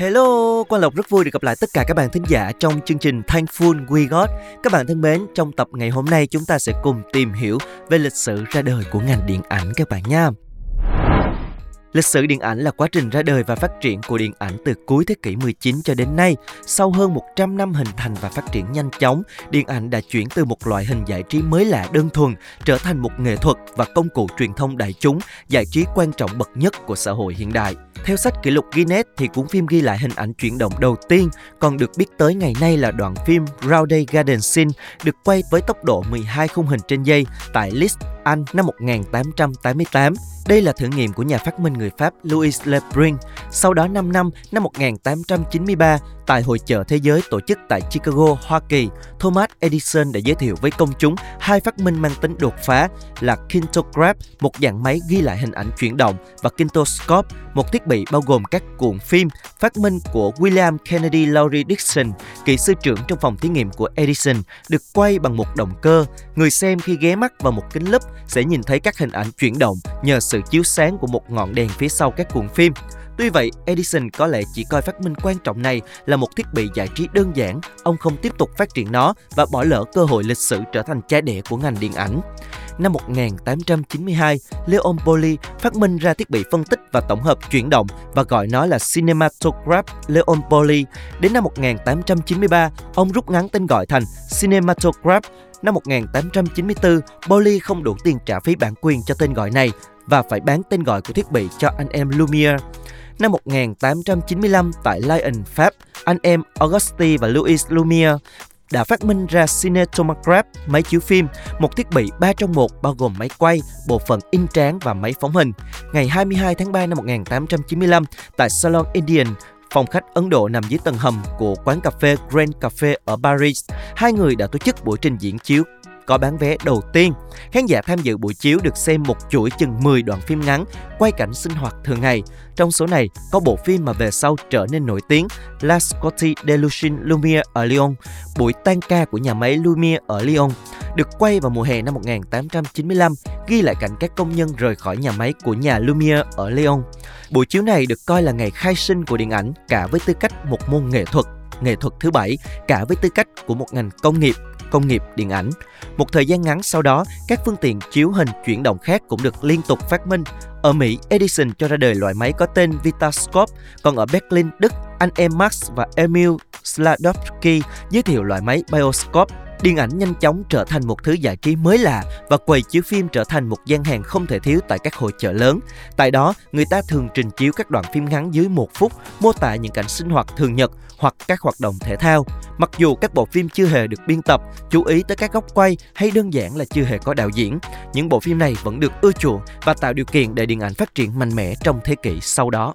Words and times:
Hello, 0.00 0.64
Quang 0.68 0.82
Lộc 0.82 0.94
rất 0.94 1.08
vui 1.08 1.24
được 1.24 1.30
gặp 1.32 1.42
lại 1.42 1.56
tất 1.60 1.70
cả 1.74 1.84
các 1.88 1.94
bạn 1.94 2.10
thính 2.10 2.22
giả 2.28 2.52
trong 2.58 2.80
chương 2.86 2.98
trình 2.98 3.22
Thankful 3.26 3.86
We 3.86 4.08
Got. 4.08 4.28
Các 4.62 4.72
bạn 4.72 4.86
thân 4.86 5.00
mến, 5.00 5.26
trong 5.34 5.52
tập 5.52 5.68
ngày 5.72 5.90
hôm 5.90 6.04
nay 6.04 6.26
chúng 6.26 6.44
ta 6.44 6.58
sẽ 6.58 6.72
cùng 6.82 7.02
tìm 7.12 7.32
hiểu 7.32 7.58
về 7.88 7.98
lịch 7.98 8.14
sử 8.14 8.44
ra 8.50 8.62
đời 8.62 8.84
của 8.92 9.00
ngành 9.00 9.26
điện 9.26 9.40
ảnh 9.48 9.72
các 9.76 9.88
bạn 9.88 10.02
nha. 10.08 10.30
Lịch 11.92 12.04
sử 12.04 12.26
điện 12.26 12.40
ảnh 12.40 12.58
là 12.58 12.70
quá 12.70 12.88
trình 12.92 13.10
ra 13.10 13.22
đời 13.22 13.42
và 13.42 13.54
phát 13.54 13.70
triển 13.80 14.00
của 14.08 14.18
điện 14.18 14.32
ảnh 14.38 14.52
từ 14.64 14.74
cuối 14.86 15.04
thế 15.04 15.14
kỷ 15.22 15.36
19 15.36 15.82
cho 15.84 15.94
đến 15.94 16.16
nay. 16.16 16.36
Sau 16.66 16.90
hơn 16.90 17.14
100 17.14 17.56
năm 17.56 17.74
hình 17.74 17.88
thành 17.96 18.14
và 18.20 18.28
phát 18.28 18.52
triển 18.52 18.72
nhanh 18.72 18.90
chóng, 18.98 19.22
điện 19.50 19.66
ảnh 19.66 19.90
đã 19.90 20.00
chuyển 20.00 20.28
từ 20.34 20.44
một 20.44 20.66
loại 20.66 20.84
hình 20.84 21.04
giải 21.06 21.22
trí 21.28 21.42
mới 21.42 21.64
lạ 21.64 21.88
đơn 21.92 22.10
thuần 22.10 22.34
trở 22.64 22.78
thành 22.78 22.98
một 22.98 23.20
nghệ 23.20 23.36
thuật 23.36 23.56
và 23.76 23.84
công 23.94 24.08
cụ 24.08 24.28
truyền 24.38 24.52
thông 24.52 24.78
đại 24.78 24.92
chúng, 24.92 25.18
giải 25.48 25.64
trí 25.66 25.84
quan 25.94 26.12
trọng 26.12 26.38
bậc 26.38 26.50
nhất 26.54 26.86
của 26.86 26.96
xã 26.96 27.12
hội 27.12 27.34
hiện 27.34 27.52
đại. 27.52 27.74
Theo 28.04 28.16
sách 28.16 28.34
kỷ 28.42 28.50
lục 28.50 28.64
Guinness 28.72 29.08
thì 29.16 29.28
cuốn 29.28 29.48
phim 29.48 29.66
ghi 29.66 29.80
lại 29.80 29.98
hình 29.98 30.10
ảnh 30.16 30.32
chuyển 30.32 30.58
động 30.58 30.72
đầu 30.78 30.96
tiên 31.08 31.28
còn 31.58 31.76
được 31.76 31.90
biết 31.96 32.06
tới 32.18 32.34
ngày 32.34 32.54
nay 32.60 32.76
là 32.76 32.90
đoạn 32.90 33.14
phim 33.26 33.44
Rowdy 33.60 34.04
Garden 34.10 34.40
Scene 34.40 34.70
được 35.04 35.16
quay 35.24 35.42
với 35.50 35.60
tốc 35.60 35.84
độ 35.84 36.04
12 36.10 36.48
khung 36.48 36.66
hình 36.66 36.80
trên 36.88 37.02
giây 37.02 37.26
tại 37.52 37.70
Leeds, 37.70 37.96
Anh 38.24 38.44
năm 38.52 38.66
1888. 38.66 40.14
Đây 40.48 40.62
là 40.62 40.72
thử 40.72 40.86
nghiệm 40.86 41.12
của 41.12 41.22
nhà 41.22 41.38
phát 41.38 41.60
minh 41.60 41.72
người 41.72 41.90
Pháp 41.98 42.14
Louis 42.22 42.60
Le 42.64 42.80
Brun. 42.92 43.16
Sau 43.50 43.74
đó 43.74 43.86
5 43.86 44.12
năm, 44.12 44.30
năm 44.52 44.62
1893, 44.62 45.98
tại 46.26 46.42
Hội 46.42 46.58
chợ 46.58 46.84
Thế 46.88 46.96
giới 46.96 47.22
tổ 47.30 47.40
chức 47.40 47.58
tại 47.68 47.80
Chicago, 47.90 48.36
Hoa 48.42 48.60
Kỳ, 48.68 48.88
Thomas 49.18 49.50
Edison 49.60 50.12
đã 50.12 50.20
giới 50.24 50.34
thiệu 50.34 50.54
với 50.60 50.70
công 50.70 50.92
chúng 50.98 51.14
hai 51.40 51.60
phát 51.60 51.78
minh 51.78 52.02
mang 52.02 52.12
tính 52.20 52.36
đột 52.38 52.54
phá 52.64 52.88
là 53.20 53.36
Kintograph, 53.48 54.16
một 54.40 54.52
dạng 54.62 54.82
máy 54.82 55.00
ghi 55.08 55.20
lại 55.20 55.38
hình 55.38 55.52
ảnh 55.52 55.70
chuyển 55.78 55.96
động, 55.96 56.16
và 56.42 56.50
Kintoscope, 56.50 57.36
một 57.54 57.72
thiết 57.72 57.86
bị 57.90 58.04
bao 58.12 58.22
gồm 58.26 58.44
các 58.44 58.62
cuộn 58.78 58.98
phim, 58.98 59.28
phát 59.58 59.76
minh 59.76 59.98
của 60.12 60.32
William 60.36 60.78
Kennedy 60.84 61.26
Laurie 61.26 61.64
Dixon, 61.68 62.12
kỹ 62.44 62.56
sư 62.56 62.74
trưởng 62.82 62.98
trong 63.08 63.18
phòng 63.20 63.36
thí 63.36 63.48
nghiệm 63.48 63.70
của 63.70 63.88
Edison, 63.94 64.36
được 64.68 64.82
quay 64.94 65.18
bằng 65.18 65.36
một 65.36 65.56
động 65.56 65.72
cơ. 65.82 66.04
Người 66.36 66.50
xem 66.50 66.78
khi 66.78 66.96
ghé 67.00 67.16
mắt 67.16 67.32
vào 67.40 67.52
một 67.52 67.62
kính 67.72 67.90
lúp 67.90 68.02
sẽ 68.26 68.44
nhìn 68.44 68.62
thấy 68.62 68.80
các 68.80 68.98
hình 68.98 69.10
ảnh 69.10 69.26
chuyển 69.38 69.58
động 69.58 69.76
nhờ 70.02 70.20
sự 70.20 70.40
chiếu 70.50 70.62
sáng 70.62 70.98
của 70.98 71.06
một 71.06 71.30
ngọn 71.30 71.54
đèn 71.54 71.68
phía 71.68 71.88
sau 71.88 72.10
các 72.10 72.26
cuộn 72.34 72.48
phim. 72.48 72.72
Tuy 73.18 73.28
vậy, 73.28 73.50
Edison 73.66 74.10
có 74.10 74.26
lẽ 74.26 74.42
chỉ 74.54 74.64
coi 74.70 74.82
phát 74.82 75.00
minh 75.00 75.14
quan 75.22 75.36
trọng 75.44 75.62
này 75.62 75.80
là 76.06 76.16
một 76.16 76.28
thiết 76.36 76.46
bị 76.52 76.68
giải 76.74 76.88
trí 76.94 77.08
đơn 77.12 77.32
giản, 77.34 77.60
ông 77.82 77.96
không 77.96 78.16
tiếp 78.16 78.32
tục 78.38 78.50
phát 78.58 78.74
triển 78.74 78.92
nó 78.92 79.14
và 79.36 79.46
bỏ 79.52 79.64
lỡ 79.64 79.84
cơ 79.92 80.04
hội 80.04 80.24
lịch 80.24 80.38
sử 80.38 80.60
trở 80.72 80.82
thành 80.82 81.00
cha 81.08 81.20
đẻ 81.20 81.40
của 81.50 81.56
ngành 81.56 81.76
điện 81.80 81.92
ảnh. 81.92 82.20
Năm 82.80 82.92
1892, 82.92 84.38
Leon 84.66 84.96
Pauli 85.04 85.36
phát 85.58 85.74
minh 85.74 85.96
ra 85.96 86.14
thiết 86.14 86.30
bị 86.30 86.44
phân 86.50 86.64
tích 86.64 86.80
và 86.92 87.00
tổng 87.00 87.22
hợp 87.22 87.38
chuyển 87.50 87.70
động 87.70 87.86
và 88.14 88.22
gọi 88.22 88.46
nó 88.46 88.66
là 88.66 88.78
Cinematograph 88.94 89.86
Leon 90.06 90.40
Pauli. 90.50 90.84
Đến 91.20 91.32
năm 91.32 91.44
1893, 91.44 92.70
ông 92.94 93.12
rút 93.12 93.30
ngắn 93.30 93.48
tên 93.48 93.66
gọi 93.66 93.86
thành 93.86 94.02
Cinematograph 94.40 95.24
Năm 95.62 95.74
1894, 95.74 97.00
Pauli 97.28 97.58
không 97.58 97.82
đủ 97.82 97.96
tiền 98.04 98.18
trả 98.26 98.40
phí 98.40 98.56
bản 98.56 98.74
quyền 98.80 99.02
cho 99.06 99.14
tên 99.18 99.32
gọi 99.32 99.50
này 99.50 99.70
và 100.06 100.22
phải 100.22 100.40
bán 100.40 100.62
tên 100.70 100.82
gọi 100.82 101.02
của 101.02 101.12
thiết 101.12 101.30
bị 101.30 101.48
cho 101.58 101.70
anh 101.78 101.88
em 101.88 102.08
Lumiere. 102.08 102.56
Năm 103.18 103.32
1895 103.32 104.70
tại 104.84 105.00
Lyon, 105.00 105.44
Pháp, 105.44 105.74
anh 106.04 106.18
em 106.22 106.42
Auguste 106.58 107.16
và 107.20 107.28
Louis 107.28 107.66
Lumiere 107.68 108.16
đã 108.72 108.84
phát 108.84 109.04
minh 109.04 109.26
ra 109.26 109.46
Cinematograph, 109.62 110.46
máy 110.66 110.82
chiếu 110.82 111.00
phim, 111.00 111.26
một 111.58 111.76
thiết 111.76 111.90
bị 111.90 112.10
3 112.20 112.32
trong 112.32 112.52
1 112.52 112.82
bao 112.82 112.94
gồm 112.98 113.14
máy 113.18 113.28
quay, 113.38 113.60
bộ 113.88 113.98
phận 113.98 114.20
in 114.30 114.48
tráng 114.48 114.78
và 114.78 114.94
máy 114.94 115.14
phóng 115.20 115.32
hình. 115.32 115.52
Ngày 115.92 116.08
22 116.08 116.54
tháng 116.54 116.72
3 116.72 116.86
năm 116.86 116.96
1895, 116.96 118.04
tại 118.36 118.50
Salon 118.50 118.86
Indian, 118.92 119.26
phòng 119.74 119.86
khách 119.86 120.14
Ấn 120.14 120.28
Độ 120.28 120.48
nằm 120.48 120.62
dưới 120.68 120.78
tầng 120.84 120.94
hầm 120.98 121.22
của 121.38 121.54
quán 121.64 121.80
cà 121.80 121.90
phê 122.00 122.16
Grand 122.30 122.52
Cafe 122.60 122.94
ở 123.04 123.16
Paris, 123.22 123.64
hai 123.96 124.12
người 124.12 124.36
đã 124.36 124.46
tổ 124.46 124.58
chức 124.58 124.84
buổi 124.84 124.98
trình 125.00 125.16
diễn 125.20 125.38
chiếu 125.38 125.64
có 126.06 126.18
bán 126.18 126.38
vé 126.38 126.56
đầu 126.64 126.82
tiên. 126.92 127.12
Khán 127.52 127.66
giả 127.66 127.80
tham 127.82 127.98
dự 127.98 128.16
buổi 128.16 128.34
chiếu 128.34 128.58
được 128.62 128.76
xem 128.76 129.02
một 129.02 129.16
chuỗi 129.30 129.50
chừng 129.58 129.76
10 129.82 130.02
đoạn 130.02 130.20
phim 130.20 130.40
ngắn 130.40 130.64
quay 130.98 131.12
cảnh 131.12 131.34
sinh 131.34 131.52
hoạt 131.52 131.74
thường 131.84 132.00
ngày. 132.00 132.22
Trong 132.56 132.70
số 132.70 132.86
này 132.86 133.08
có 133.32 133.40
bộ 133.40 133.56
phim 133.64 133.84
mà 133.84 133.92
về 133.92 134.10
sau 134.10 134.36
trở 134.50 134.66
nên 134.70 134.86
nổi 134.86 135.00
tiếng 135.08 135.26
La 135.60 135.78
Scotty 135.78 136.34
de 136.46 136.56
Lumiere 136.56 136.88
Lumière 137.04 137.42
ở 137.52 137.64
Lyon, 137.64 137.94
buổi 138.38 138.52
tan 138.64 138.80
ca 138.80 139.04
của 139.04 139.18
nhà 139.18 139.34
máy 139.34 139.56
Lumière 139.56 140.00
ở 140.06 140.22
Lyon, 140.22 140.50
được 140.96 141.08
quay 141.18 141.40
vào 141.40 141.50
mùa 141.50 141.62
hè 141.62 141.82
năm 141.82 141.94
1895, 141.94 143.14
ghi 143.48 143.62
lại 143.62 143.74
cảnh 143.80 143.96
các 144.00 144.16
công 144.16 144.36
nhân 144.36 144.48
rời 144.56 144.74
khỏi 144.74 144.96
nhà 144.96 145.12
máy 145.12 145.34
của 145.44 145.54
nhà 145.54 145.78
Lumière 145.78 146.24
ở 146.36 146.50
Lyon. 146.50 146.82
Buổi 147.30 147.46
chiếu 147.46 147.62
này 147.62 147.86
được 147.86 147.98
coi 148.06 148.22
là 148.22 148.32
ngày 148.32 148.50
khai 148.50 148.74
sinh 148.74 149.04
của 149.04 149.16
điện 149.16 149.30
ảnh 149.30 149.52
cả 149.68 149.86
với 149.86 150.00
tư 150.06 150.14
cách 150.20 150.46
một 150.46 150.68
môn 150.68 150.90
nghệ 150.90 151.04
thuật 151.04 151.26
nghệ 151.62 151.76
thuật 151.76 151.94
thứ 152.00 152.10
bảy 152.10 152.38
cả 152.68 152.84
với 152.88 152.96
tư 152.96 153.08
cách 153.14 153.28
của 153.46 153.54
một 153.54 153.66
ngành 153.72 153.90
công 154.02 154.20
nghiệp 154.20 154.34
công 154.70 154.88
nghiệp 154.88 155.02
điện 155.16 155.30
ảnh. 155.30 155.50
Một 155.96 156.12
thời 156.12 156.26
gian 156.26 156.42
ngắn 156.42 156.62
sau 156.62 156.82
đó, 156.82 157.04
các 157.28 157.40
phương 157.44 157.56
tiện 157.56 157.78
chiếu 157.90 158.10
hình 158.10 158.28
chuyển 158.46 158.62
động 158.62 158.78
khác 158.78 159.02
cũng 159.08 159.22
được 159.22 159.44
liên 159.44 159.60
tục 159.68 159.90
phát 159.90 160.06
minh. 160.06 160.24
Ở 160.62 160.72
Mỹ, 160.72 160.98
Edison 161.08 161.52
cho 161.58 161.68
ra 161.68 161.76
đời 161.76 161.94
loại 161.94 162.14
máy 162.14 162.32
có 162.32 162.46
tên 162.46 162.72
Vitascope, 162.82 163.52
còn 163.82 163.96
ở 163.96 164.06
Berlin, 164.12 164.46
Đức, 164.58 164.72
anh 164.98 165.10
em 165.16 165.38
Max 165.38 165.70
và 165.74 165.86
Emil 165.96 166.30
Sladowski 166.64 167.60
giới 167.90 168.02
thiệu 168.02 168.22
loại 168.22 168.40
máy 168.40 168.62
Bioscope 168.72 169.34
Điện 169.62 169.76
ảnh 169.76 169.98
nhanh 169.98 170.14
chóng 170.14 170.42
trở 170.48 170.64
thành 170.64 170.86
một 170.86 171.02
thứ 171.02 171.12
giải 171.12 171.36
trí 171.36 171.56
mới 171.56 171.78
lạ 171.78 172.02
và 172.28 172.36
quầy 172.36 172.62
chiếu 172.62 172.82
phim 172.86 173.08
trở 173.08 173.24
thành 173.24 173.48
một 173.48 173.56
gian 173.66 173.84
hàng 173.84 174.02
không 174.02 174.26
thể 174.26 174.38
thiếu 174.38 174.60
tại 174.68 174.78
các 174.78 174.94
hội 174.94 175.12
chợ 175.18 175.32
lớn. 175.32 175.60
Tại 175.96 176.10
đó, 176.10 176.34
người 176.52 176.64
ta 176.70 176.80
thường 176.88 177.08
trình 177.14 177.30
chiếu 177.30 177.52
các 177.56 177.70
đoạn 177.70 177.84
phim 177.94 178.04
ngắn 178.04 178.34
dưới 178.34 178.48
một 178.48 178.68
phút, 178.74 178.92
mô 179.20 179.32
tả 179.32 179.54
những 179.54 179.72
cảnh 179.72 179.88
sinh 179.88 180.10
hoạt 180.10 180.26
thường 180.36 180.54
nhật 180.54 180.70
hoặc 180.98 181.14
các 181.28 181.40
hoạt 181.40 181.54
động 181.60 181.74
thể 181.80 181.96
thao. 181.96 182.26
Mặc 182.58 182.70
dù 182.78 182.94
các 182.94 183.14
bộ 183.14 183.24
phim 183.24 183.48
chưa 183.48 183.66
hề 183.66 183.86
được 183.86 184.00
biên 184.06 184.22
tập, 184.22 184.40
chú 184.70 184.84
ý 184.84 185.02
tới 185.08 185.16
các 185.16 185.32
góc 185.32 185.44
quay 185.54 185.76
hay 185.94 186.10
đơn 186.10 186.34
giản 186.34 186.56
là 186.56 186.64
chưa 186.64 186.84
hề 186.84 186.98
có 186.98 187.14
đạo 187.14 187.28
diễn, 187.34 187.58
những 187.92 188.08
bộ 188.08 188.20
phim 188.20 188.38
này 188.38 188.54
vẫn 188.62 188.80
được 188.80 188.92
ưa 189.00 189.12
chuộng 189.12 189.40
và 189.64 189.74
tạo 189.74 189.92
điều 189.92 190.04
kiện 190.04 190.34
để 190.34 190.46
điện 190.46 190.60
ảnh 190.60 190.74
phát 190.74 190.94
triển 190.94 191.18
mạnh 191.18 191.34
mẽ 191.34 191.54
trong 191.62 191.80
thế 191.84 191.94
kỷ 192.02 192.18
sau 192.20 192.50
đó. 192.50 192.74